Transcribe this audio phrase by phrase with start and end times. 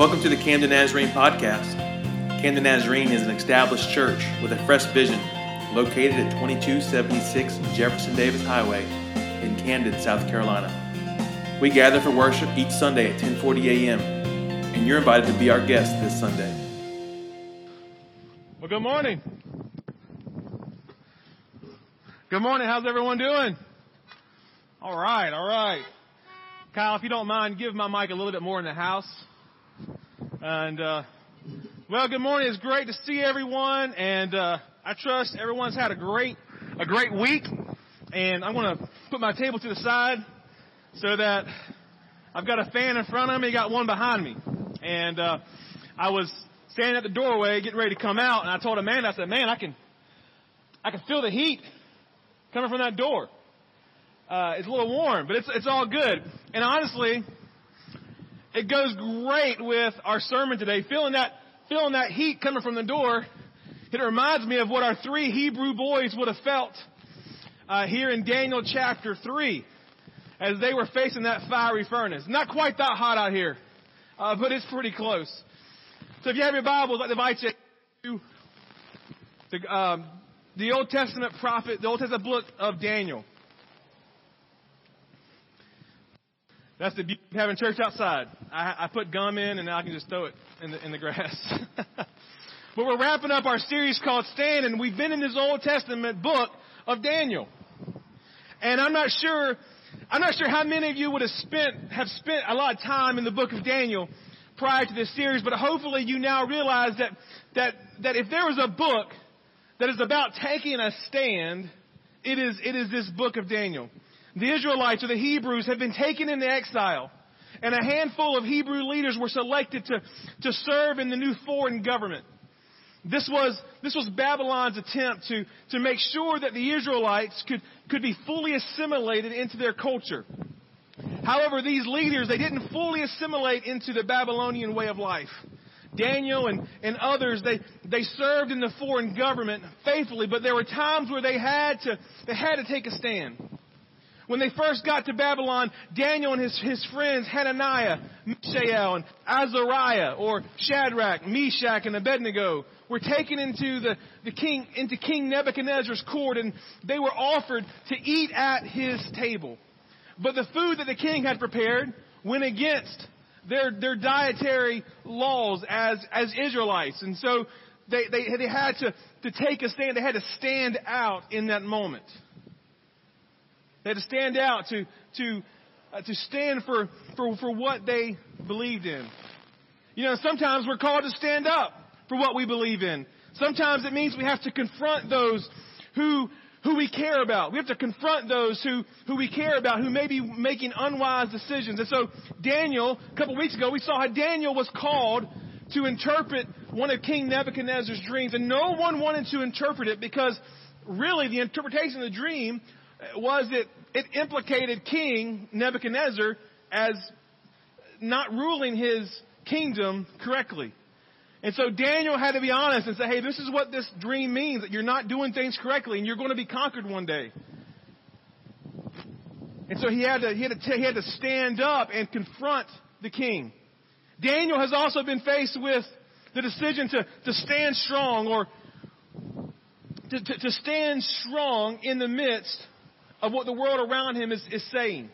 [0.00, 1.76] Welcome to the Camden Nazarene podcast.
[2.40, 5.20] Camden Nazarene is an established church with a fresh vision
[5.74, 8.82] located at 2276 Jefferson Davis Highway
[9.42, 10.72] in Camden, South Carolina.
[11.60, 14.00] We gather for worship each Sunday at 10:40 a.m.
[14.00, 16.50] and you're invited to be our guest this Sunday.
[18.58, 19.20] Well, good morning.
[22.30, 22.66] Good morning.
[22.66, 23.54] How's everyone doing?
[24.80, 25.84] All right, all right.
[26.72, 29.26] Kyle, if you don't mind, give my mic a little bit more in the house.
[30.42, 31.02] And uh,
[31.90, 32.48] well, good morning.
[32.48, 36.38] It's great to see everyone, and uh, I trust everyone's had a great
[36.78, 37.44] a great week.
[38.10, 40.16] And I'm going to put my table to the side
[40.94, 41.44] so that
[42.34, 44.34] I've got a fan in front of me, got one behind me,
[44.82, 45.38] and uh,
[45.98, 46.32] I was
[46.72, 49.28] standing at the doorway getting ready to come out, and I told Amanda, I said,
[49.28, 49.76] "Man, I can
[50.82, 51.60] I can feel the heat
[52.54, 53.28] coming from that door."
[54.26, 56.22] Uh, it's a little warm, but it's it's all good.
[56.54, 57.24] And honestly,
[58.54, 60.84] it goes great with our sermon today.
[60.88, 61.32] Feeling that
[61.68, 63.24] feeling that heat coming from the door,
[63.92, 66.72] it reminds me of what our three Hebrew boys would have felt
[67.68, 69.64] uh, here in Daniel chapter three,
[70.40, 72.24] as they were facing that fiery furnace.
[72.26, 73.56] Not quite that hot out here,
[74.18, 75.30] uh, but it's pretty close.
[76.24, 77.50] So if you have your Bibles, I'd invite you
[78.02, 78.20] to
[79.52, 80.04] the, um,
[80.56, 83.24] the Old Testament prophet, the Old Testament book of Daniel.
[86.80, 88.28] That's the beauty of having church outside.
[88.50, 90.96] I, I put gum in and I can just throw it in the, in the
[90.96, 91.36] grass.
[91.76, 92.06] but
[92.74, 96.48] we're wrapping up our series called Stand and we've been in this Old Testament book
[96.86, 97.46] of Daniel.
[98.62, 99.58] And I'm not sure,
[100.10, 102.80] I'm not sure how many of you would have spent, have spent a lot of
[102.80, 104.08] time in the book of Daniel
[104.56, 107.10] prior to this series, but hopefully you now realize that,
[107.56, 109.08] that, that if there was a book
[109.80, 111.70] that is about taking a stand,
[112.24, 113.90] it is, it is this book of Daniel.
[114.36, 117.10] The Israelites or the Hebrews had been taken into exile,
[117.62, 120.00] and a handful of Hebrew leaders were selected to,
[120.42, 122.24] to serve in the new foreign government.
[123.04, 128.02] This was, this was Babylon's attempt to, to make sure that the Israelites could, could
[128.02, 130.24] be fully assimilated into their culture.
[131.24, 135.28] However, these leaders, they didn't fully assimilate into the Babylonian way of life.
[135.96, 140.64] Daniel and, and others, they, they served in the foreign government faithfully, but there were
[140.64, 143.49] times where they had to, they had to take a stand.
[144.30, 150.14] When they first got to Babylon, Daniel and his, his friends, Hananiah, Mishael, and Azariah,
[150.16, 156.36] or Shadrach, Meshach, and Abednego, were taken into the, the king, into King Nebuchadnezzar's court,
[156.36, 156.52] and
[156.84, 159.58] they were offered to eat at his table.
[160.16, 161.92] But the food that the king had prepared
[162.24, 163.08] went against
[163.48, 167.02] their, their dietary laws as, as Israelites.
[167.02, 167.46] And so
[167.88, 169.96] they, they, they had to, to take a stand.
[169.96, 172.04] They had to stand out in that moment.
[173.82, 174.84] They had to stand out to,
[175.16, 175.42] to,
[175.92, 179.08] uh, to stand for, for, for what they believed in.
[179.94, 181.72] You know, sometimes we're called to stand up
[182.08, 183.06] for what we believe in.
[183.34, 185.48] Sometimes it means we have to confront those
[185.94, 186.28] who,
[186.62, 187.52] who we care about.
[187.52, 191.30] We have to confront those who, who we care about, who may be making unwise
[191.30, 191.78] decisions.
[191.78, 192.08] And so
[192.42, 195.26] Daniel, a couple weeks ago, we saw how Daniel was called
[195.72, 198.34] to interpret one of King Nebuchadnezzar's dreams.
[198.34, 200.38] And no one wanted to interpret it because
[200.86, 202.60] really the interpretation of the dream
[203.16, 206.36] was that it implicated King Nebuchadnezzar
[206.70, 206.94] as
[208.00, 209.10] not ruling his
[209.44, 210.72] kingdom correctly.
[211.42, 214.34] And so Daniel had to be honest and say, hey, this is what this dream
[214.34, 217.32] means, that you're not doing things correctly and you're going to be conquered one day.
[219.70, 222.66] And so he had to, he had to, he had to stand up and confront
[223.02, 223.52] the king.
[224.20, 225.84] Daniel has also been faced with
[226.34, 228.46] the decision to, to stand strong or
[230.10, 232.58] to, to, to stand strong in the midst
[233.22, 235.10] of what the world around him is, is saying.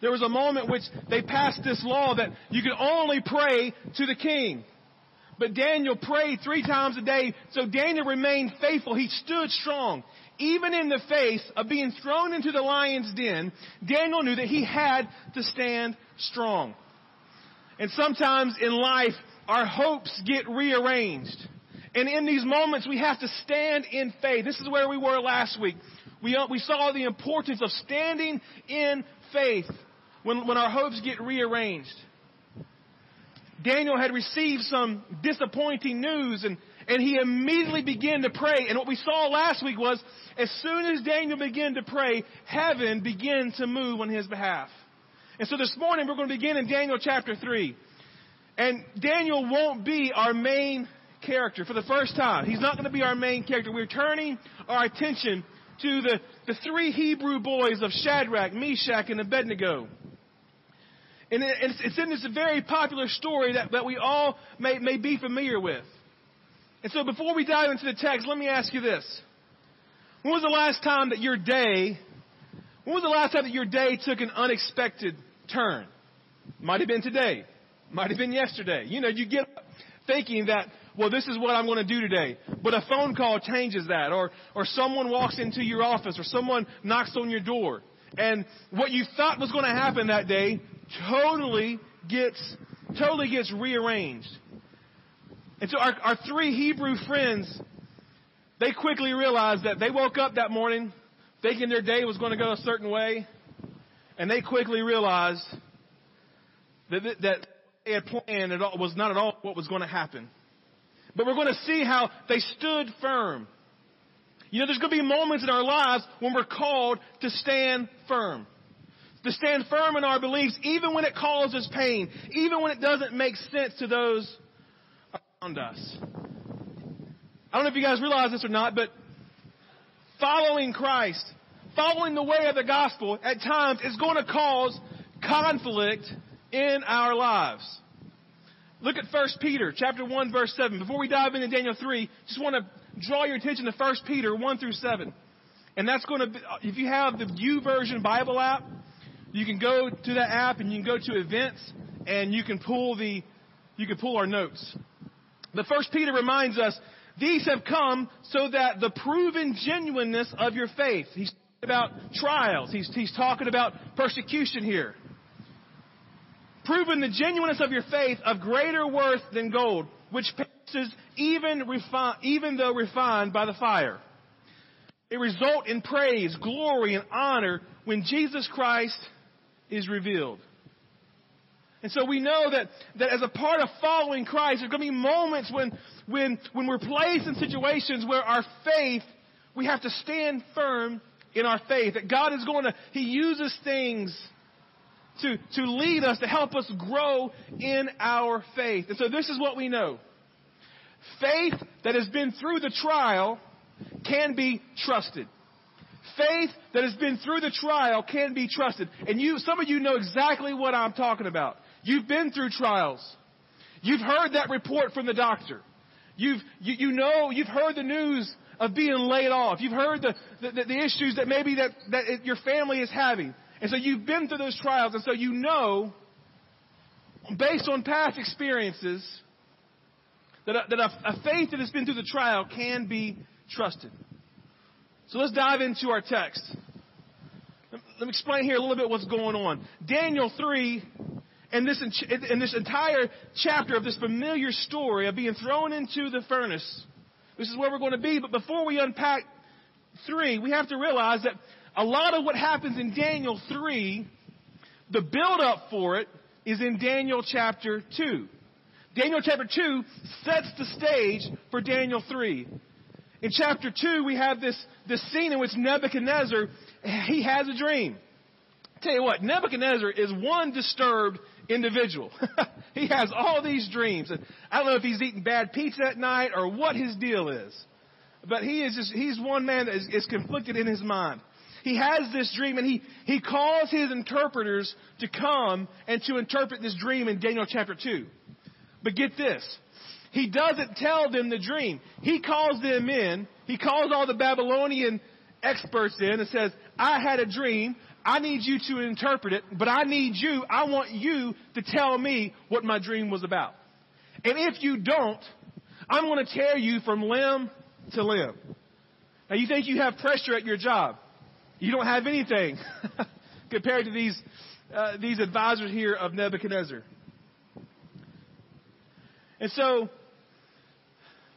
[0.00, 4.06] There was a moment which they passed this law that you could only pray to
[4.06, 4.64] the king.
[5.38, 8.94] But Daniel prayed three times a day, so Daniel remained faithful.
[8.94, 10.04] He stood strong.
[10.38, 13.52] Even in the face of being thrown into the lion's den,
[13.84, 16.74] Daniel knew that he had to stand strong.
[17.78, 19.14] And sometimes in life,
[19.48, 21.36] our hopes get rearranged.
[21.94, 24.44] And in these moments, we have to stand in faith.
[24.44, 25.76] This is where we were last week.
[26.22, 29.66] We, uh, we saw the importance of standing in faith
[30.24, 31.94] when, when our hopes get rearranged.
[33.62, 36.58] Daniel had received some disappointing news and,
[36.88, 38.66] and he immediately began to pray.
[38.68, 40.02] And what we saw last week was
[40.36, 44.68] as soon as Daniel began to pray, heaven began to move on his behalf.
[45.38, 47.76] And so this morning we're going to begin in Daniel chapter 3.
[48.58, 50.88] And Daniel won't be our main
[51.24, 52.46] character for the first time.
[52.46, 53.72] He's not going to be our main character.
[53.72, 54.38] We're turning
[54.68, 55.44] our attention
[55.82, 59.88] to the, the three Hebrew boys of Shadrach, Meshach, and Abednego.
[61.30, 65.18] And it's, it's in this very popular story that, that we all may, may be
[65.18, 65.84] familiar with.
[66.82, 69.04] And so before we dive into the text, let me ask you this.
[70.22, 71.98] When was the last time that your day,
[72.84, 75.16] when was the last time that your day took an unexpected
[75.52, 75.86] turn?
[76.60, 77.44] Might have been today.
[77.90, 78.84] Might have been yesterday.
[78.86, 79.64] You know, you get up
[80.06, 82.38] thinking that, well, this is what I'm going to do today.
[82.62, 84.12] But a phone call changes that.
[84.12, 87.82] Or, or someone walks into your office or someone knocks on your door.
[88.16, 90.60] And what you thought was going to happen that day
[91.08, 92.56] totally gets,
[92.98, 94.28] totally gets rearranged.
[95.60, 97.60] And so our, our three Hebrew friends,
[98.60, 100.92] they quickly realized that they woke up that morning
[101.42, 103.26] thinking their day was going to go a certain way.
[104.16, 105.44] And they quickly realized
[106.90, 107.46] that, that
[107.84, 110.28] they had planned was not at all what was going to happen.
[111.16, 113.46] But we're going to see how they stood firm.
[114.50, 117.88] You know, there's going to be moments in our lives when we're called to stand
[118.06, 118.46] firm.
[119.24, 123.14] To stand firm in our beliefs, even when it causes pain, even when it doesn't
[123.14, 124.36] make sense to those
[125.42, 125.96] around us.
[127.52, 128.90] I don't know if you guys realize this or not, but
[130.20, 131.24] following Christ,
[131.74, 134.78] following the way of the gospel, at times is going to cause
[135.26, 136.04] conflict
[136.52, 137.80] in our lives.
[138.80, 140.78] Look at 1 Peter chapter 1 verse 7.
[140.78, 142.66] Before we dive into Daniel 3, just want to
[143.08, 145.12] draw your attention to 1 Peter 1 through 7.
[145.76, 148.62] And that's going to be, uh, if you have the YouVersion Bible app,
[149.32, 151.72] you can go to that app and you can go to events
[152.06, 153.22] and you can pull the,
[153.76, 154.76] you can pull our notes.
[155.54, 156.78] But 1 Peter reminds us,
[157.18, 161.06] these have come so that the proven genuineness of your faith.
[161.14, 161.32] He's
[161.62, 162.70] about trials.
[162.70, 164.94] He's, he's talking about persecution here
[166.64, 172.16] proven the genuineness of your faith of greater worth than gold, which passes even, refi-
[172.22, 173.98] even though refined by the fire.
[175.10, 178.98] It result in praise, glory, and honor when Jesus Christ
[179.70, 180.40] is revealed.
[181.82, 182.68] And so we know that,
[182.98, 186.66] that as a part of following Christ, there's going to be moments when, when, when
[186.66, 189.02] we're placed in situations where our faith,
[189.54, 191.02] we have to stand firm
[191.34, 191.94] in our faith.
[191.94, 194.18] That God is going to, He uses things
[195.22, 198.86] to, to lead us, to help us grow in our faith.
[198.88, 199.98] And so this is what we know.
[201.20, 203.38] Faith that has been through the trial
[204.04, 205.28] can be trusted.
[206.16, 208.88] Faith that has been through the trial can be trusted.
[209.06, 211.56] And you, some of you know exactly what I'm talking about.
[211.82, 213.00] You've been through trials.
[213.82, 215.60] You've heard that report from the doctor.
[216.16, 219.60] You've, you, you know, you've heard the news of being laid off.
[219.60, 223.34] You've heard the, the, the issues that maybe that, that your family is having.
[223.60, 225.92] And so you've been through those trials, and so you know,
[227.38, 229.04] based on past experiences,
[230.46, 233.16] that, a, that a, a faith that has been through the trial can be
[233.50, 233.90] trusted.
[235.08, 236.42] So let's dive into our text.
[237.72, 239.66] Let me explain here a little bit what's going on.
[239.86, 240.82] Daniel 3,
[241.52, 241.82] and this,
[242.30, 243.08] in this entire
[243.42, 246.84] chapter of this familiar story of being thrown into the furnace,
[247.38, 248.18] this is where we're going to be.
[248.20, 249.24] But before we unpack
[250.06, 251.34] 3, we have to realize that
[251.76, 254.06] a lot of what happens in Daniel 3,
[254.90, 256.08] the build up for it
[256.44, 258.28] is in Daniel chapter 2.
[258.94, 259.84] Daniel chapter 2
[260.22, 262.46] sets the stage for Daniel 3.
[263.22, 264.56] In chapter 2, we have this,
[264.86, 266.48] this scene in which Nebuchadnezzar,
[267.06, 267.96] he has a dream.
[268.82, 271.18] tell you what, Nebuchadnezzar is one disturbed
[271.48, 272.10] individual.
[272.74, 274.10] he has all these dreams.
[274.10, 277.30] And I don't know if he's eating bad pizza at night or what his deal
[277.30, 277.52] is.
[278.28, 281.20] But he is just, he's one man that is, is conflicted in his mind
[281.64, 286.60] he has this dream and he, he calls his interpreters to come and to interpret
[286.60, 288.04] this dream in Daniel chapter 2.
[288.82, 289.42] But get this.
[290.12, 291.80] He doesn't tell them the dream.
[292.02, 293.26] He calls them in.
[293.46, 295.00] He calls all the Babylonian
[295.42, 297.76] experts in and says, I had a dream.
[298.04, 301.96] I need you to interpret it, but I need you, I want you to tell
[301.96, 303.54] me what my dream was about.
[304.22, 305.24] And if you don't,
[305.88, 307.50] I'm going to tear you from limb
[307.94, 308.34] to limb.
[309.30, 310.96] Now you think you have pressure at your job.
[311.58, 312.58] You don't have anything
[313.50, 314.20] compared to these,
[314.72, 316.82] uh, these advisors here of Nebuchadnezzar.
[319.40, 319.88] And so,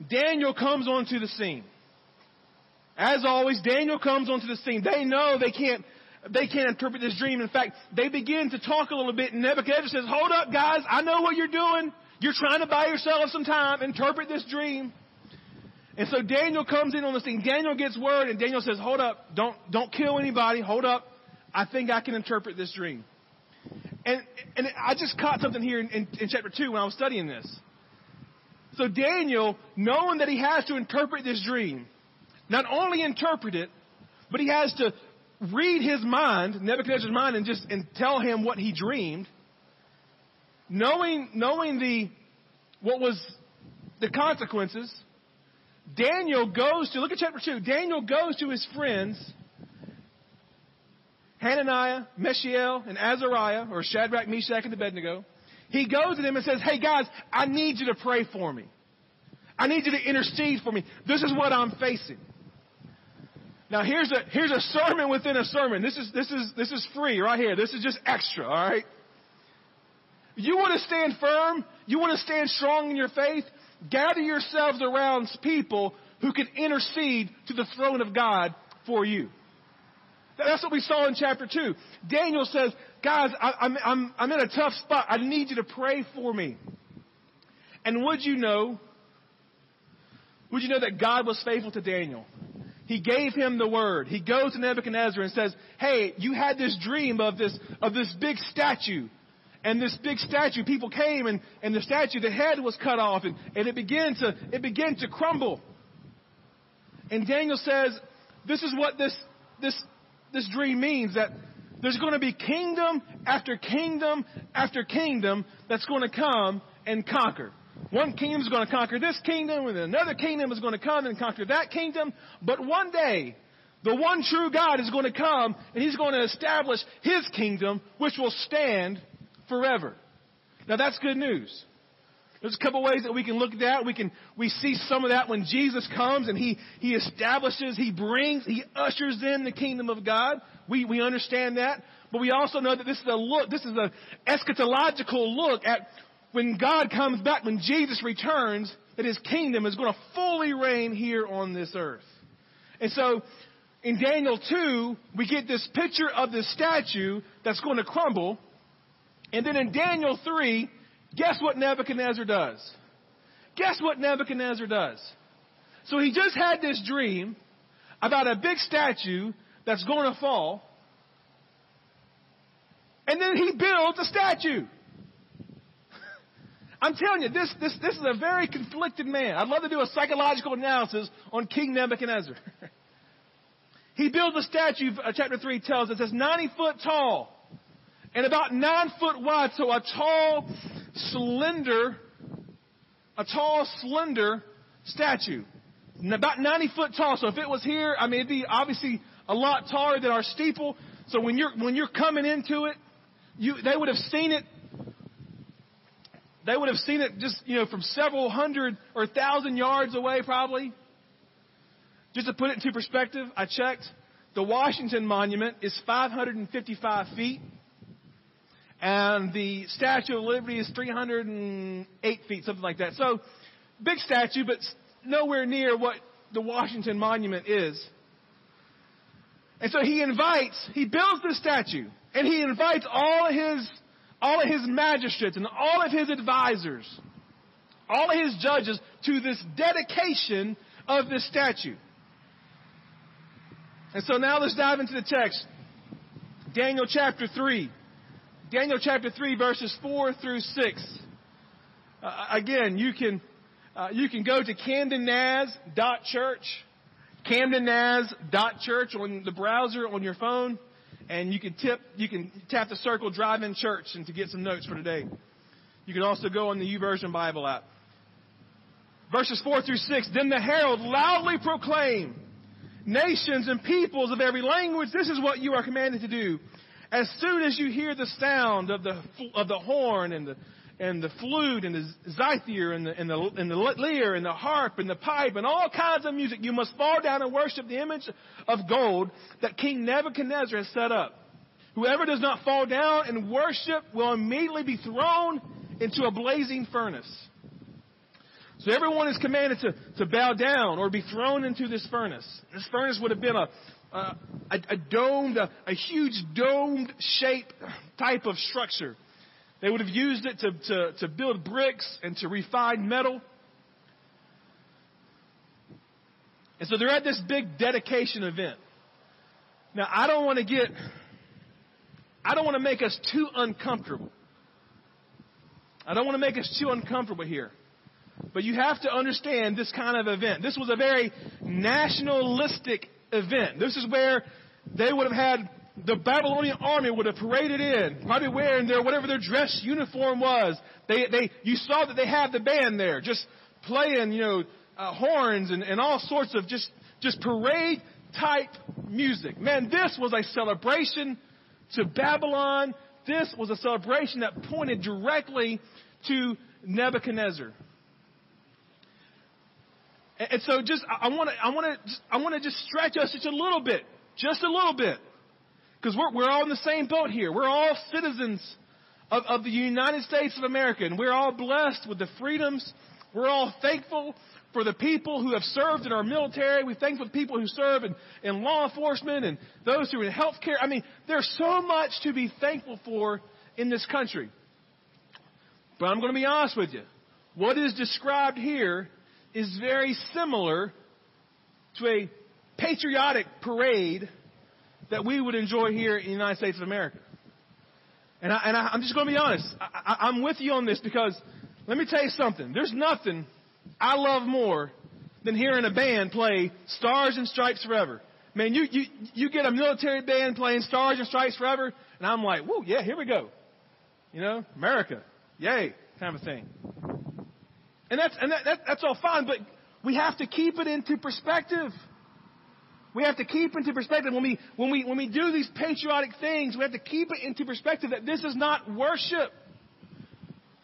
[0.10, 1.64] Daniel comes onto the scene.
[2.98, 4.84] As always, Daniel comes onto the scene.
[4.84, 5.86] They know they can't,
[6.30, 7.42] they can't interpret this dream.
[7.42, 10.80] In fact, they begin to talk a little bit, and Nebuchadnezzar says, Hold up, guys,
[10.90, 11.94] I know what you're doing.
[12.20, 14.92] You're trying to buy yourself some time, interpret this dream.
[15.98, 17.42] And so Daniel comes in on the scene.
[17.44, 20.62] Daniel gets word, and Daniel says, Hold up, don't, don't kill anybody.
[20.62, 21.08] Hold up.
[21.54, 23.04] I think I can interpret this dream.
[24.06, 24.22] And,
[24.56, 27.28] and I just caught something here in, in, in chapter 2 when I was studying
[27.28, 27.60] this.
[28.76, 31.88] So Daniel, knowing that he has to interpret this dream,
[32.48, 33.70] not only interpret it,
[34.30, 34.94] but he has to
[35.52, 39.28] read his mind, Nebuchadnezzar's mind, and just and tell him what he dreamed.
[40.70, 42.10] knowing, knowing the,
[42.82, 43.20] what was
[44.00, 44.94] the consequences,
[45.96, 49.20] Daniel goes to, look at chapter 2, Daniel goes to his friends,
[51.38, 55.24] Hananiah, Mishael, and Azariah, or Shadrach, Meshach, and Abednego.
[55.70, 58.66] He goes to them and says, hey guys, I need you to pray for me.
[59.58, 60.84] I need you to intercede for me.
[61.08, 62.18] This is what I'm facing.
[63.70, 65.82] Now here's a, here's a sermon within a sermon.
[65.82, 67.56] This is, this is, this is free right here.
[67.56, 68.86] This is just extra, alright?
[70.36, 71.66] You want to stand firm?
[71.86, 73.44] You want to stand strong in your faith?
[73.90, 78.56] Gather yourselves around people who can intercede to the throne of God
[78.86, 79.30] for you.
[80.38, 81.74] That's what we saw in chapter 2.
[82.08, 82.72] Daniel says,
[83.04, 85.06] guys, I, I'm, I'm, I'm in a tough spot.
[85.10, 86.58] I need you to pray for me.
[87.86, 88.80] And would you know,
[90.52, 92.26] would you know that God was faithful to Daniel?
[92.86, 94.08] He gave him the word.
[94.08, 98.14] He goes to Nebuchadnezzar and says, Hey, you had this dream of this, of this
[98.20, 99.10] big statue.
[99.68, 103.26] And this big statue, people came and, and the statue, the head was cut off
[103.26, 105.60] and, and it began to, it began to crumble.
[107.12, 108.00] And Daniel says,
[108.48, 109.14] this is what this,
[109.62, 109.78] this,
[110.32, 111.32] this dream means that
[111.82, 114.24] there's going to be kingdom after kingdom
[114.56, 117.52] after kingdom that's going to come and conquer.
[117.90, 121.08] One kingdom is going to conquer this kingdom, and another kingdom is going to come
[121.08, 122.14] and conquer that kingdom.
[122.42, 123.36] But one day,
[123.84, 127.82] the one true God is going to come, and He's going to establish His kingdom,
[127.98, 129.02] which will stand
[129.50, 129.96] forever.
[130.68, 131.66] Now that's good news.
[132.42, 133.86] There's a couple ways that we can look at that.
[133.86, 137.92] We can we see some of that when Jesus comes and he he establishes, he
[137.92, 140.42] brings, he ushers in the kingdom of God.
[140.70, 143.76] We we understand that, but we also know that this is a look, this is
[143.76, 143.92] a
[144.28, 145.88] eschatological look at
[146.32, 150.94] when God comes back, when Jesus returns, that his kingdom is going to fully reign
[150.94, 152.04] here on this earth.
[152.80, 153.24] And so
[153.82, 158.38] in Daniel 2, we get this picture of this statue that's going to crumble
[159.34, 160.70] and then in Daniel 3,
[161.16, 162.72] guess what Nebuchadnezzar does?
[163.56, 165.00] Guess what Nebuchadnezzar does?
[165.86, 167.36] So he just had this dream
[168.02, 169.34] about a big statue
[169.66, 170.64] that's going to fall.
[173.08, 174.66] And then he builds a statue.
[176.82, 179.36] I'm telling you, this, this, this is a very conflicted man.
[179.36, 182.36] I'd love to do a psychological analysis on King Nebuchadnezzar.
[183.96, 187.37] he builds a statue, uh, chapter 3 tells us, that's 90 foot tall
[188.18, 190.50] and about nine foot wide, so a tall,
[190.96, 191.98] slender,
[193.16, 194.44] a tall, slender
[194.86, 195.44] statue.
[196.12, 197.18] About 90 foot tall.
[197.18, 200.24] So if it was here, I mean, it'd be obviously a lot taller than our
[200.24, 200.76] steeple.
[201.10, 202.76] So when you're, when you're coming into it,
[203.38, 204.44] you, they would have seen it
[206.44, 210.22] they would have seen it just, you know, from several hundred or thousand yards away,
[210.24, 210.74] probably.
[212.16, 213.84] Just to put it into perspective, I checked.
[214.34, 217.42] The Washington Monument is 555 feet
[218.82, 222.94] and the Statue of Liberty is 308 feet, something like that.
[222.94, 223.22] So,
[223.82, 224.58] big statue, but
[225.06, 225.96] nowhere near what
[226.34, 227.84] the Washington Monument is.
[229.60, 233.70] And so he invites, he builds the statue, and he invites all of his,
[234.22, 236.88] all of his magistrates and all of his advisors,
[237.90, 240.56] all of his judges to this dedication
[240.88, 241.76] of this statue.
[243.96, 245.44] And so now let's dive into the text.
[246.54, 247.72] Daniel chapter 3.
[248.50, 251.00] Daniel chapter 3, verses 4 through 6.
[252.02, 253.22] Uh, again, you can,
[253.76, 256.46] uh, you can go to camdennaz.church,
[257.30, 260.58] camdennaz.church on the browser on your phone,
[261.10, 264.30] and you can tip, you can tap the circle drive in church and to get
[264.30, 265.06] some notes for today.
[265.86, 267.66] You can also go on the YouVersion Bible app.
[269.12, 270.10] Verses 4 through 6.
[270.16, 272.16] Then the herald loudly proclaimed,
[272.86, 276.40] Nations and peoples of every language, this is what you are commanded to do.
[276.92, 279.02] As soon as you hear the sound of the,
[279.36, 280.36] of the horn and the,
[280.80, 284.34] and the flute and the zither and the, and, the, and the lyre and the
[284.34, 287.68] harp and the pipe and all kinds of music, you must fall down and worship
[287.68, 288.08] the image
[288.48, 289.10] of gold
[289.42, 291.14] that King Nebuchadnezzar has set up.
[291.76, 295.42] Whoever does not fall down and worship will immediately be thrown
[295.80, 297.12] into a blazing furnace.
[298.60, 302.28] So everyone is commanded to, to bow down or be thrown into this furnace.
[302.54, 303.48] This furnace would have been a,
[303.92, 304.14] uh,
[304.52, 307.48] a, a, domed, a, a, huge domed shape
[307.98, 308.96] type of structure.
[309.62, 313.22] They would have used it to, to, to build bricks and to refine metal.
[316.60, 318.60] And so they're at this big dedication event.
[319.74, 320.70] Now, I don't want to get,
[322.26, 324.10] I don't want to make us too uncomfortable.
[325.86, 327.52] I don't want to make us too uncomfortable here.
[328.34, 330.42] But you have to understand this kind of event.
[330.42, 333.60] This was a very nationalistic event.
[333.60, 334.24] This is where
[334.76, 335.50] they would have had
[335.86, 340.58] the Babylonian army would have paraded in, probably wearing their whatever their dress uniform was.
[340.88, 343.26] They, they, you saw that they had the band there, just
[343.64, 344.44] playing, you know,
[344.78, 346.70] uh, horns and, and all sorts of just,
[347.02, 347.82] just parade
[348.20, 348.50] type
[348.88, 349.40] music.
[349.40, 351.18] Man, this was a celebration
[351.76, 352.74] to Babylon.
[353.06, 355.60] This was a celebration that pointed directly
[356.08, 357.54] to Nebuchadnezzar.
[360.20, 363.12] And, so, just I want to I want to I want to just stretch us
[363.12, 363.84] just a little bit,
[364.18, 364.98] just a little bit,
[365.80, 367.32] because we're we're all in the same boat here.
[367.32, 368.42] We're all citizens
[369.12, 372.74] of, of the United States of America, and we're all blessed with the freedoms.
[373.14, 374.16] We're all thankful
[374.54, 376.64] for the people who have served in our military.
[376.64, 380.04] We thank for the people who serve in, in law enforcement and those who are
[380.04, 380.56] in healthcare.
[380.60, 383.22] I mean, there's so much to be thankful for
[383.56, 384.30] in this country.
[385.80, 386.82] But I'm going to be honest with you.
[387.36, 388.90] What is described here
[389.34, 390.74] is very similar
[391.80, 392.10] to a
[392.58, 394.10] patriotic parade
[394.90, 396.98] that we would enjoy here in the United States of America.
[398.22, 399.46] And, I, and I, am just going to be honest.
[399.60, 401.16] I, I'm with you on this because
[401.68, 402.52] let me tell you something.
[402.54, 403.26] There's nothing
[403.80, 404.72] I love more
[405.24, 408.02] than hearing a band play Stars and Stripes Forever.
[408.34, 412.24] Man, you, you, you get a military band playing Stars and Stripes Forever, and I'm
[412.24, 413.30] like, whoa, yeah, here we go.
[414.14, 415.04] You know, America,
[415.38, 416.48] yay, kind of thing.
[417.90, 419.38] And that's, and that, that, that's all fine, but
[419.84, 421.72] we have to keep it into perspective.
[422.94, 426.12] We have to keep into perspective when we, when we, when we do these patriotic
[426.20, 429.32] things, we have to keep it into perspective that this is not worship.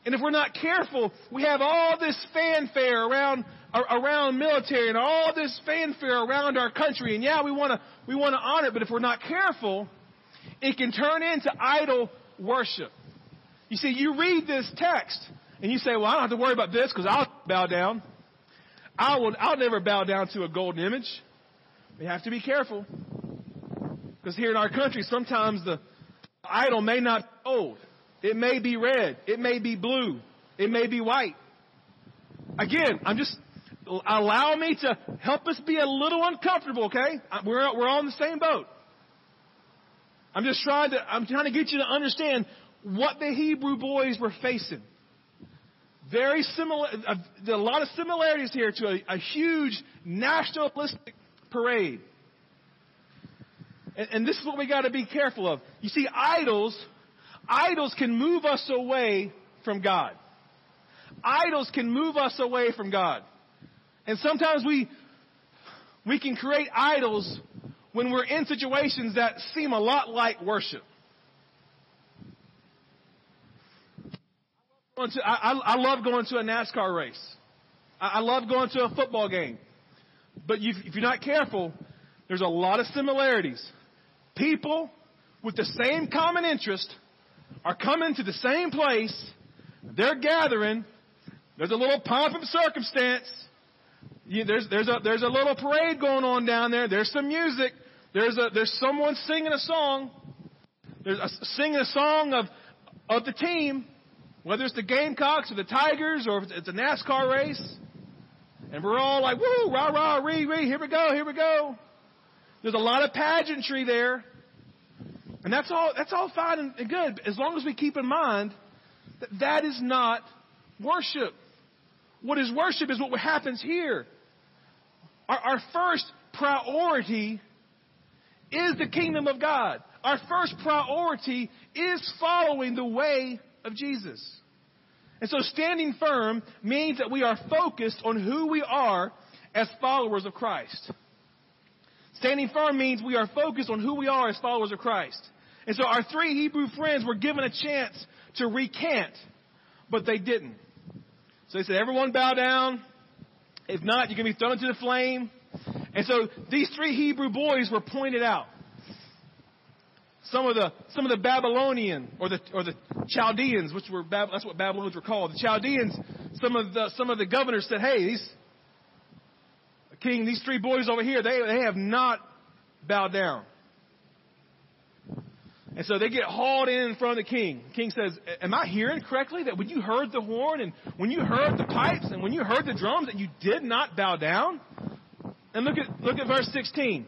[0.05, 5.33] And if we're not careful, we have all this fanfare around around military and all
[5.33, 7.15] this fanfare around our country.
[7.15, 9.87] And yeah, we want to we want to honor it, but if we're not careful,
[10.61, 12.91] it can turn into idol worship.
[13.69, 15.19] You see, you read this text
[15.63, 18.03] and you say, "Well, I don't have to worry about this because I'll bow down.
[18.99, 19.35] I will.
[19.39, 21.09] I'll never bow down to a golden image."
[21.99, 22.85] We have to be careful
[24.21, 25.79] because here in our country, sometimes the
[26.43, 27.77] idol may not be old.
[28.21, 29.17] It may be red.
[29.27, 30.19] It may be blue.
[30.57, 31.35] It may be white.
[32.57, 33.35] Again, I'm just,
[33.85, 37.19] allow me to help us be a little uncomfortable, okay?
[37.45, 38.67] We're, we're all in the same boat.
[40.33, 42.45] I'm just trying to, I'm trying to get you to understand
[42.83, 44.81] what the Hebrew boys were facing.
[46.11, 51.15] Very similar, a, a lot of similarities here to a, a huge nationalistic
[51.49, 52.01] parade.
[53.95, 55.61] And, and this is what we got to be careful of.
[55.81, 56.77] You see, idols
[57.47, 59.33] Idols can move us away
[59.65, 60.13] from God.
[61.23, 63.23] Idols can move us away from God.
[64.07, 64.89] And sometimes we,
[66.05, 67.39] we can create idols
[67.91, 70.83] when we're in situations that seem a lot like worship.
[74.97, 77.35] I, I, love going to a NASCAR race.
[77.99, 79.57] I, I love going to a football game.
[80.47, 81.73] But you, if you're not careful,
[82.27, 83.63] there's a lot of similarities.
[84.35, 84.89] People
[85.41, 86.93] with the same common interest
[87.65, 89.31] are coming to the same place.
[89.83, 90.85] They're gathering.
[91.57, 93.29] There's a little pomp of circumstance.
[94.25, 96.87] You, there's, there's, a, there's a little parade going on down there.
[96.87, 97.73] There's some music.
[98.13, 100.11] There's, a, there's someone singing a song.
[101.03, 102.45] There's a, singing a song of,
[103.09, 103.85] of the team,
[104.43, 107.75] whether it's the Gamecocks or the Tigers or it's a NASCAR race.
[108.71, 111.77] And we're all like, woo, rah, rah, ree, ree, here we go, here we go.
[112.61, 114.23] There's a lot of pageantry there.
[115.43, 118.53] And that's all, that's all fine and good, as long as we keep in mind
[119.19, 120.21] that that is not
[120.81, 121.33] worship.
[122.21, 124.05] What is worship is what happens here.
[125.27, 127.41] Our, our first priority
[128.51, 129.83] is the kingdom of God.
[130.03, 134.23] Our first priority is following the way of Jesus.
[135.21, 139.13] And so standing firm means that we are focused on who we are
[139.55, 140.91] as followers of Christ.
[142.15, 145.19] Standing firm means we are focused on who we are as followers of Christ.
[145.65, 149.13] And so our three Hebrew friends were given a chance to recant,
[149.89, 150.55] but they didn't.
[151.49, 152.81] So they said, everyone bow down.
[153.67, 155.31] If not, you're going to be thrown into the flame.
[155.93, 158.47] And so these three Hebrew boys were pointed out.
[160.31, 162.73] Some of the, some of the Babylonian or the, or the
[163.09, 165.31] Chaldeans, which were, that's what Babylonians were called.
[165.31, 165.95] The Chaldeans,
[166.41, 168.29] some of the, some of the governors said, hey, these,
[170.03, 172.19] king, these three boys over here, they, they have not
[172.87, 173.45] bowed down.
[175.75, 177.63] And so they get hauled in in front of the king.
[177.69, 181.09] The king says, Am I hearing correctly that when you heard the horn and when
[181.09, 184.17] you heard the pipes and when you heard the drums that you did not bow
[184.17, 184.61] down?
[185.55, 187.07] And look at, look at verse 16.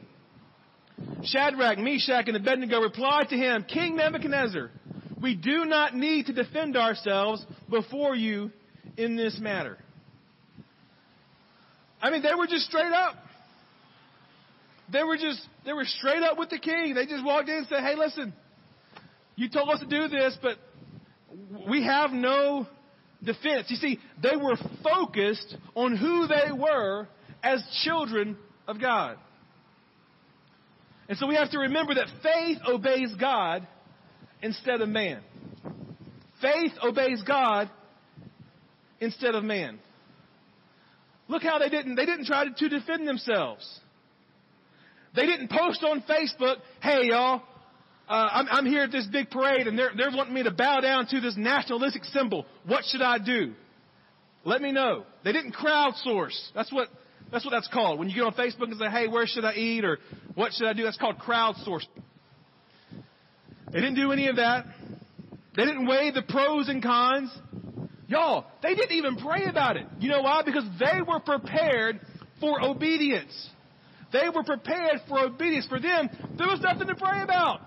[1.23, 4.69] Shadrach, Meshach, and Abednego replied to him, King Nebuchadnezzar,
[5.21, 8.51] we do not need to defend ourselves before you
[8.97, 9.77] in this matter.
[12.01, 13.15] I mean, they were just straight up.
[14.91, 16.93] they were just, they were straight up with the king.
[16.93, 18.33] They just walked in and said, hey, listen,
[19.35, 20.57] you told us to do this, but
[21.67, 22.67] we have no
[23.23, 23.67] defense.
[23.69, 27.07] You see, they were focused on who they were
[27.43, 29.17] as children of God.
[31.07, 33.67] And so we have to remember that faith obeys God
[34.41, 35.21] instead of man.
[36.41, 37.69] Faith obeys God
[38.99, 39.79] instead of man.
[41.27, 43.79] Look how they didn't, they didn't try to, defend themselves.
[45.15, 47.41] They didn't post on Facebook, hey y'all,
[48.07, 50.81] uh, I'm, I'm here at this big parade and they're, they're wanting me to bow
[50.81, 52.45] down to this nationalistic symbol.
[52.65, 53.53] What should I do?
[54.43, 55.05] Let me know.
[55.23, 56.37] They didn't crowdsource.
[56.53, 56.89] That's what,
[57.31, 57.99] that's what that's called.
[57.99, 59.99] When you get on Facebook and say, hey, where should I eat or
[60.35, 60.83] what should I do?
[60.83, 61.87] That's called crowdsourcing.
[63.71, 64.65] They didn't do any of that.
[65.55, 67.31] They didn't weigh the pros and cons.
[68.07, 69.85] Y'all, they didn't even pray about it.
[69.99, 70.43] You know why?
[70.45, 71.99] Because they were prepared
[72.39, 73.49] for obedience.
[74.13, 75.67] They were prepared for obedience.
[75.67, 77.61] For them, there was nothing to pray about.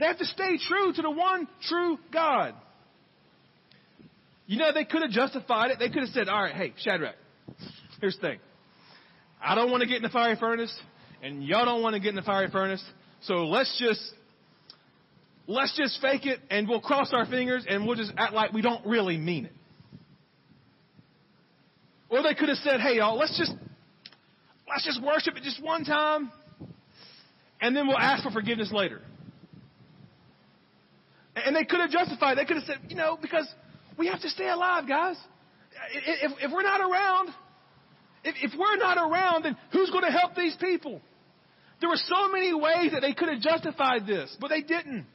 [0.00, 2.54] They have to stay true to the one true God.
[4.46, 5.78] You know, they could have justified it.
[5.78, 7.14] They could have said, all right, hey, Shadrach,
[8.00, 8.38] here's the thing.
[9.42, 10.74] I don't want to get in the fiery furnace,
[11.22, 12.82] and y'all don't want to get in the fiery furnace,
[13.22, 14.00] so let's just,
[15.46, 18.62] let's just fake it, and we'll cross our fingers, and we'll just act like we
[18.62, 19.52] don't really mean it.
[22.08, 23.52] Or they could have said, hey, y'all, let's just,
[24.68, 26.30] let's just worship it just one time,
[27.60, 29.00] and then we'll ask for forgiveness later.
[31.34, 32.38] And they could have justified.
[32.38, 33.48] They could have said, you know, because
[33.98, 35.16] we have to stay alive, guys.
[35.92, 37.30] If, if we're not around,
[38.24, 41.00] if, if we're not around, then who's going to help these people?
[41.80, 45.06] There were so many ways that they could have justified this, but they didn't.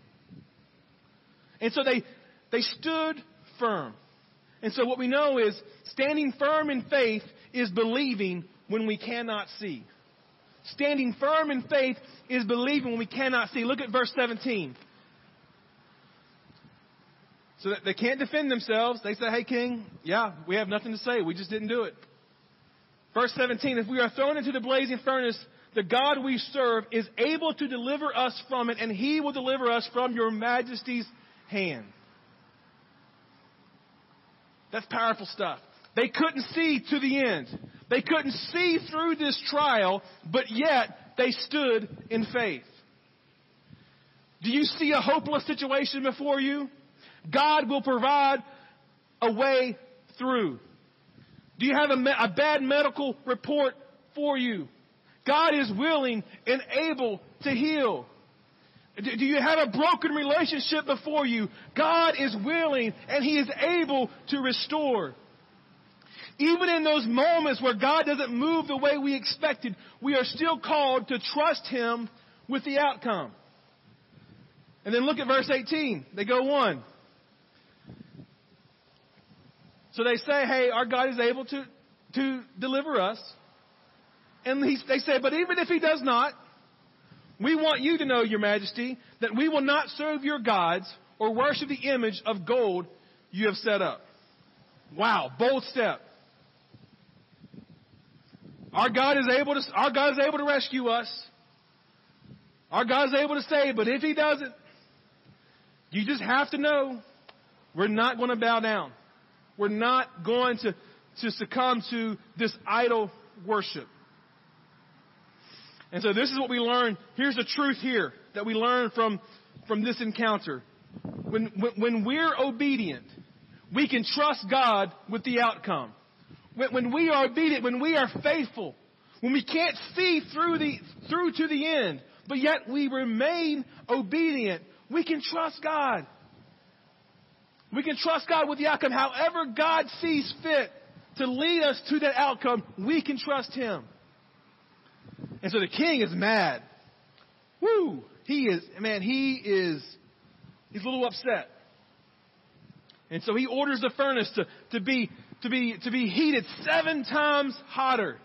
[1.59, 2.03] And so they,
[2.51, 3.17] they stood
[3.59, 3.93] firm.
[4.61, 5.59] And so what we know is
[5.91, 9.83] standing firm in faith is believing when we cannot see.
[10.65, 11.97] Standing firm in faith
[12.29, 13.63] is believing when we cannot see.
[13.63, 14.75] Look at verse 17.
[17.61, 19.01] So they can't defend themselves.
[19.03, 21.21] They say, hey, king, yeah, we have nothing to say.
[21.21, 21.95] We just didn't do it.
[23.13, 25.37] Verse 17, if we are thrown into the blazing furnace,
[25.75, 29.71] the God we serve is able to deliver us from it, and he will deliver
[29.71, 31.05] us from your majesty's
[31.47, 31.85] hand.
[34.71, 35.59] That's powerful stuff.
[35.95, 37.47] They couldn't see to the end.
[37.89, 42.63] They couldn't see through this trial, but yet they stood in faith.
[44.41, 46.69] Do you see a hopeless situation before you?
[47.31, 48.43] God will provide
[49.21, 49.77] a way
[50.17, 50.59] through.
[51.59, 53.73] Do you have a, a bad medical report
[54.15, 54.67] for you?
[55.27, 58.05] God is willing and able to heal.
[58.97, 61.47] Do you have a broken relationship before you?
[61.75, 65.13] God is willing and He is able to restore.
[66.37, 70.59] Even in those moments where God doesn't move the way we expected, we are still
[70.59, 72.09] called to trust Him
[72.47, 73.31] with the outcome.
[74.85, 76.05] And then look at verse 18.
[76.15, 76.83] They go on.
[79.99, 81.65] So they say, hey, our God is able to,
[82.15, 83.21] to deliver us.
[84.45, 86.31] And he, they say, but even if he does not,
[87.37, 90.85] we want you to know, your majesty, that we will not serve your gods
[91.19, 92.87] or worship the image of gold
[93.31, 93.99] you have set up.
[94.97, 95.99] Wow, bold step.
[98.71, 101.13] Our God is able to, our God is able to rescue us.
[102.71, 104.53] Our God is able to save, but if he doesn't,
[105.91, 107.01] you just have to know
[107.75, 108.93] we're not going to bow down.
[109.59, 110.73] We're not going to,
[111.21, 113.11] to succumb to this idol
[113.45, 113.87] worship.
[115.91, 116.97] And so this is what we learn.
[117.17, 119.19] Here's the truth here that we learn from,
[119.67, 120.63] from this encounter.
[121.03, 123.05] When, when, when we're obedient,
[123.75, 125.91] we can trust God with the outcome.
[126.55, 128.75] When, when we are obedient, when we are faithful,
[129.19, 134.63] when we can't see through the, through to the end, but yet we remain obedient,
[134.89, 136.07] we can trust God.
[137.73, 138.91] We can trust God with the outcome.
[138.91, 140.71] However God sees fit
[141.17, 143.83] to lead us to that outcome, we can trust Him.
[145.41, 146.63] And so the king is mad.
[147.61, 148.03] Woo!
[148.25, 149.83] He is, man, he is,
[150.71, 151.49] he's a little upset.
[153.09, 155.09] And so he orders the furnace to, to be,
[155.41, 158.17] to be, to be heated seven times hotter.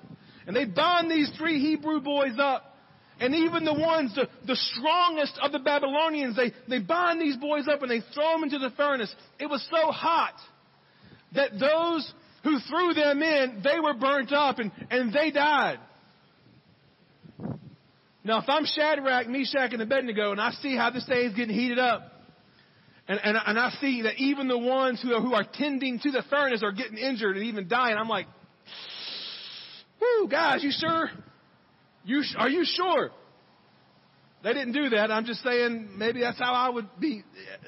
[0.46, 2.73] And they bind these three Hebrew boys up
[3.20, 7.68] and even the ones, the, the strongest of the Babylonians, they, they bind these boys
[7.68, 9.14] up and they throw them into the furnace.
[9.38, 10.34] It was so hot
[11.34, 15.78] that those who threw them in, they were burnt up and, and they died.
[18.24, 21.54] Now, if I'm Shadrach, Meshach, and Abednego, and I see how this thing is getting
[21.54, 22.10] heated up,
[23.06, 26.10] and, and, and I see that even the ones who are, who are tending to
[26.10, 28.26] the furnace are getting injured and even dying, I'm like,
[30.00, 31.10] whoo, guys, you sure?
[32.04, 33.10] You, are you sure?
[34.42, 35.10] They didn't do that.
[35.10, 37.22] I'm just saying maybe that's how I would be,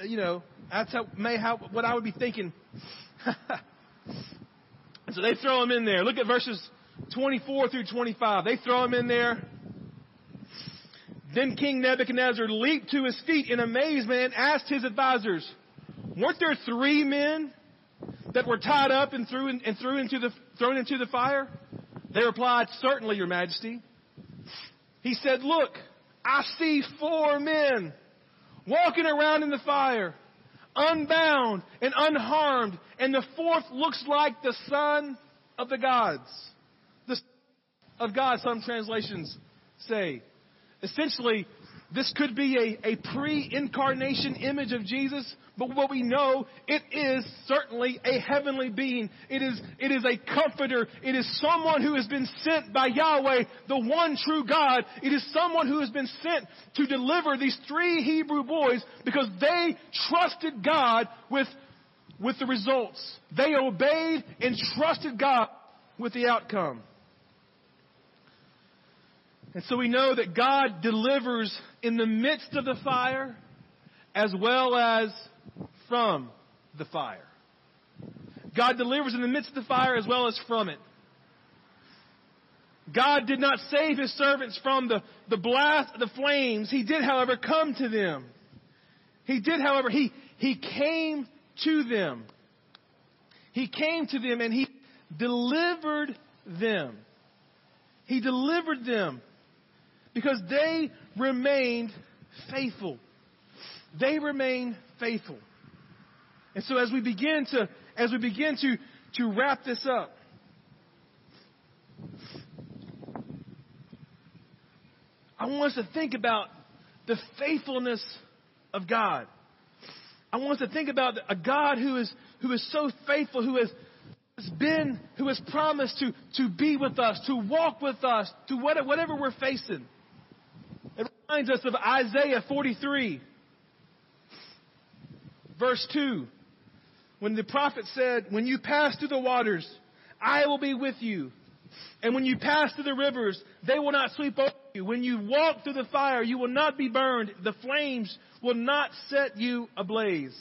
[0.04, 2.52] you know, that's how, may how, what I would be thinking.
[5.10, 6.04] so they throw him in there.
[6.04, 6.60] Look at verses
[7.14, 8.44] 24 through 25.
[8.44, 9.38] They throw him in there.
[11.34, 15.50] Then King Nebuchadnezzar leaped to his feet in amazement and asked his advisors,
[16.16, 17.52] weren't there three men
[18.34, 21.48] that were tied up and, threw in, and threw into the, thrown into the fire?
[22.12, 23.82] They replied, certainly, your majesty.
[25.06, 25.70] He said, look,
[26.24, 27.92] I see four men
[28.66, 30.16] walking around in the fire,
[30.74, 35.16] unbound and unharmed, and the fourth looks like the son
[35.60, 36.28] of the gods.
[37.06, 37.20] The
[38.00, 39.38] of God, some translations
[39.86, 40.22] say.
[40.82, 41.46] Essentially,
[41.96, 47.24] this could be a, a pre-incarnation image of Jesus, but what we know, it is
[47.46, 49.08] certainly a heavenly being.
[49.30, 50.86] It is, it is a comforter.
[51.02, 54.84] It is someone who has been sent by Yahweh, the one true God.
[55.02, 59.74] It is someone who has been sent to deliver these three Hebrew boys because they
[60.10, 61.48] trusted God with,
[62.20, 63.00] with the results.
[63.34, 65.48] They obeyed and trusted God
[65.98, 66.82] with the outcome.
[69.56, 71.50] And so we know that God delivers
[71.82, 73.34] in the midst of the fire
[74.14, 75.08] as well as
[75.88, 76.28] from
[76.76, 77.24] the fire.
[78.54, 80.78] God delivers in the midst of the fire as well as from it.
[82.94, 86.70] God did not save his servants from the, the blast of the flames.
[86.70, 88.26] He did, however, come to them.
[89.24, 91.26] He did, however, he, he came
[91.64, 92.24] to them.
[93.54, 94.68] He came to them and he
[95.16, 96.14] delivered
[96.44, 96.98] them.
[98.04, 99.22] He delivered them
[100.16, 101.92] because they remained
[102.50, 102.96] faithful.
[104.00, 105.36] They remained faithful.
[106.54, 108.78] And so as we begin to, as we begin to,
[109.16, 110.16] to wrap this up,
[115.38, 116.48] I want us to think about
[117.06, 118.02] the faithfulness
[118.72, 119.26] of God.
[120.32, 123.58] I want us to think about a God who is, who is so faithful, who
[123.58, 123.70] has,
[124.58, 129.14] been, who has promised to, to be with us, to walk with us, to whatever
[129.14, 129.84] we're facing.
[131.28, 133.20] Reminds us of Isaiah 43,
[135.58, 136.26] verse 2,
[137.18, 139.68] when the prophet said, When you pass through the waters,
[140.20, 141.32] I will be with you.
[142.02, 144.84] And when you pass through the rivers, they will not sweep over you.
[144.84, 147.32] When you walk through the fire, you will not be burned.
[147.42, 150.36] The flames will not set you ablaze.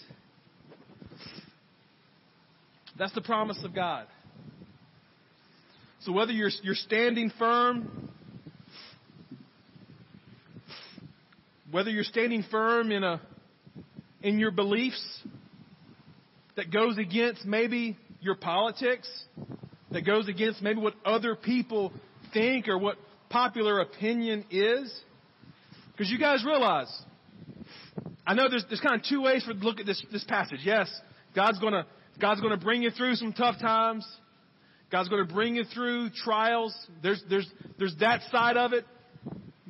[2.98, 4.06] That's the promise of God.
[6.02, 8.10] So whether you're, you're standing firm
[11.72, 13.22] whether you're standing firm in a
[14.22, 15.04] in your beliefs
[16.56, 19.08] that goes against maybe your politics,
[19.92, 21.94] that goes against maybe what other people
[22.34, 22.98] think or what
[23.30, 24.94] popular opinion is.
[25.92, 26.92] Because you guys realize,
[28.26, 30.60] I know there's, there's kind of two ways for to look at this, this passage.
[30.64, 30.90] Yes,
[31.36, 31.86] God's gonna,
[32.20, 34.06] God's gonna bring you through some tough times.
[34.92, 36.76] God's gonna bring you through trials.
[37.04, 38.86] There's, there's, there's that side of it.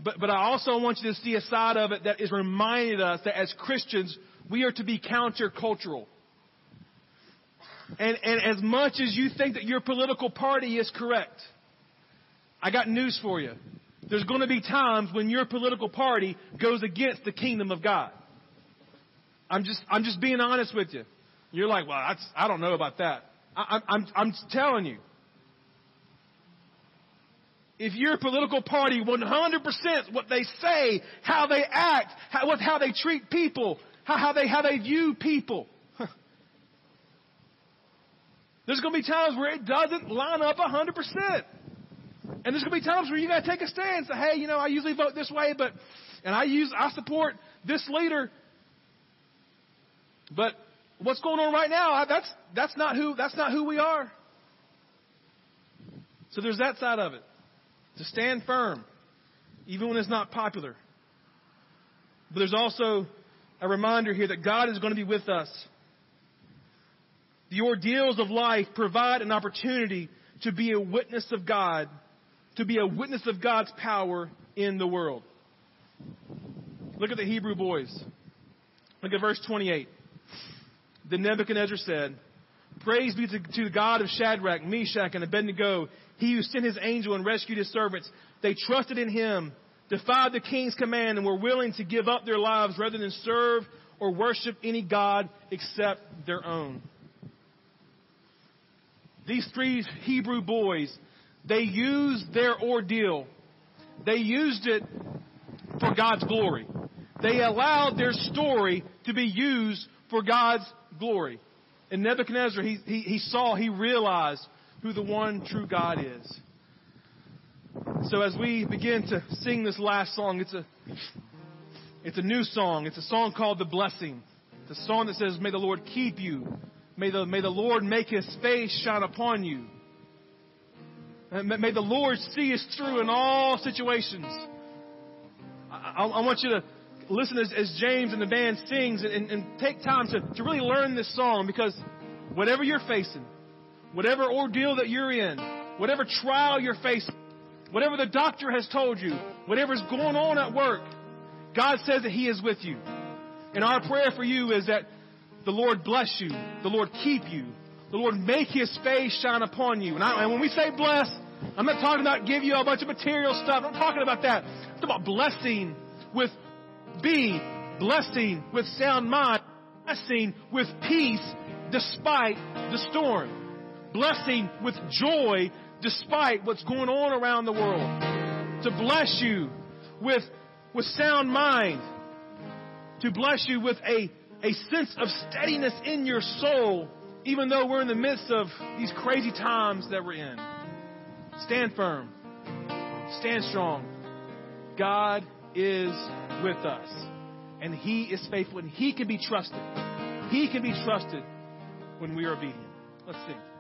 [0.06, 3.02] But, but I also want you to see a side of it that is reminding
[3.02, 4.15] us that as Christians,
[4.52, 6.06] we are to be countercultural.
[7.98, 11.41] And, and as much as you think that your political party is correct,
[12.62, 13.54] I got news for you.
[14.08, 18.12] There's going to be times when your political party goes against the kingdom of God.
[19.50, 21.04] I'm just, I'm just being honest with you.
[21.52, 23.24] You're like, well, I don't know about that.
[23.56, 24.98] I, I'm, I'm telling you
[27.78, 32.94] if your political party 100% what they say, how they act, how, what, how they
[32.94, 35.68] treat people, how, how, they, how they view people.
[38.66, 41.44] There's going to be times where it doesn't line up 100%.
[42.28, 44.14] And there's going to be times where you got to take a stand and say,
[44.14, 45.74] hey, you know, I usually vote this way, but,
[46.24, 47.36] and I use, I support
[47.68, 48.32] this leader.
[50.36, 50.54] But
[51.00, 54.12] what's going on right now, that's, that's not who, that's not who we are.
[56.32, 57.22] So there's that side of it
[57.97, 58.84] to stand firm,
[59.67, 60.75] even when it's not popular.
[62.31, 63.05] But there's also
[63.62, 65.49] a reminder here that God is going to be with us.
[67.49, 70.10] The ordeals of life provide an opportunity
[70.41, 71.89] to be a witness of God,
[72.58, 75.23] to be a witness of God's power in the world.
[76.97, 77.93] Look at the Hebrew boys.
[79.01, 79.88] Look at verse 28.
[81.10, 82.15] Then Nebuchadnezzar said,
[82.81, 86.78] Praise be to, to the God of Shadrach, Meshach, and Abednego, he who sent his
[86.82, 88.10] angel and rescued his servants.
[88.41, 89.51] They trusted in him,
[89.89, 93.63] defied the king's command, and were willing to give up their lives rather than serve
[93.99, 96.82] or worship any God except their own.
[99.28, 100.95] These three Hebrew boys,
[101.45, 103.28] they used their ordeal.
[104.06, 104.84] they used it
[105.80, 106.67] for God's glory.
[107.21, 110.65] They allowed their story to be used for God's
[110.99, 111.39] glory.
[111.89, 114.45] And Nebuchadnezzar, he, he, he saw, he realized
[114.86, 116.39] who the one true God is.
[118.12, 120.63] So as we begin to sing this last song, it's a,
[122.04, 122.86] it's a new song.
[122.86, 124.21] It's a song called The Blessing.
[124.62, 126.60] It's a song that says, May the Lord keep you.
[126.98, 129.65] May the, may the Lord make his face shine upon you.
[131.32, 134.28] Uh, and may the Lord see us through in all situations.
[135.71, 136.63] I, I, I want you to
[137.10, 140.60] listen as, as, James and the band sings and, and take time to, to really
[140.60, 141.76] learn this song because
[142.36, 143.26] whatever you're facing,
[143.93, 145.38] whatever ordeal that you're in,
[145.78, 147.15] whatever trial you're facing,
[147.71, 149.13] whatever the doctor has told you,
[149.45, 150.82] whatever's going on at work,
[151.56, 152.78] God says that He is with you.
[153.54, 154.84] And our prayer for you is that
[155.45, 157.45] the Lord bless you, the Lord keep you,
[157.91, 159.95] the Lord make His face shine upon you.
[159.95, 161.10] And, I, and when we say bless,
[161.58, 163.63] I'm not talking about give you a bunch of material stuff.
[163.65, 164.43] I'm talking about that.
[164.43, 165.76] I'm talking about blessing
[166.13, 166.32] with
[167.02, 167.39] be
[167.80, 169.41] blessing with sound mind,
[169.86, 171.19] blessing with peace
[171.71, 172.36] despite
[172.71, 173.30] the storm,
[173.95, 175.49] blessing with joy
[175.81, 179.49] despite what's going on around the world, to bless you
[180.01, 180.23] with,
[180.73, 181.81] with sound mind,
[183.01, 184.12] to bless you with a,
[184.43, 186.89] a sense of steadiness in your soul,
[187.23, 190.38] even though we're in the midst of these crazy times that we're in.
[191.45, 192.10] Stand firm.
[193.19, 193.86] Stand strong.
[194.77, 195.91] God is
[196.43, 196.89] with us.
[197.62, 199.60] And He is faithful and He can be trusted.
[200.29, 201.23] He can be trusted
[201.99, 202.60] when we are obedient.
[203.08, 203.55] Let's sing.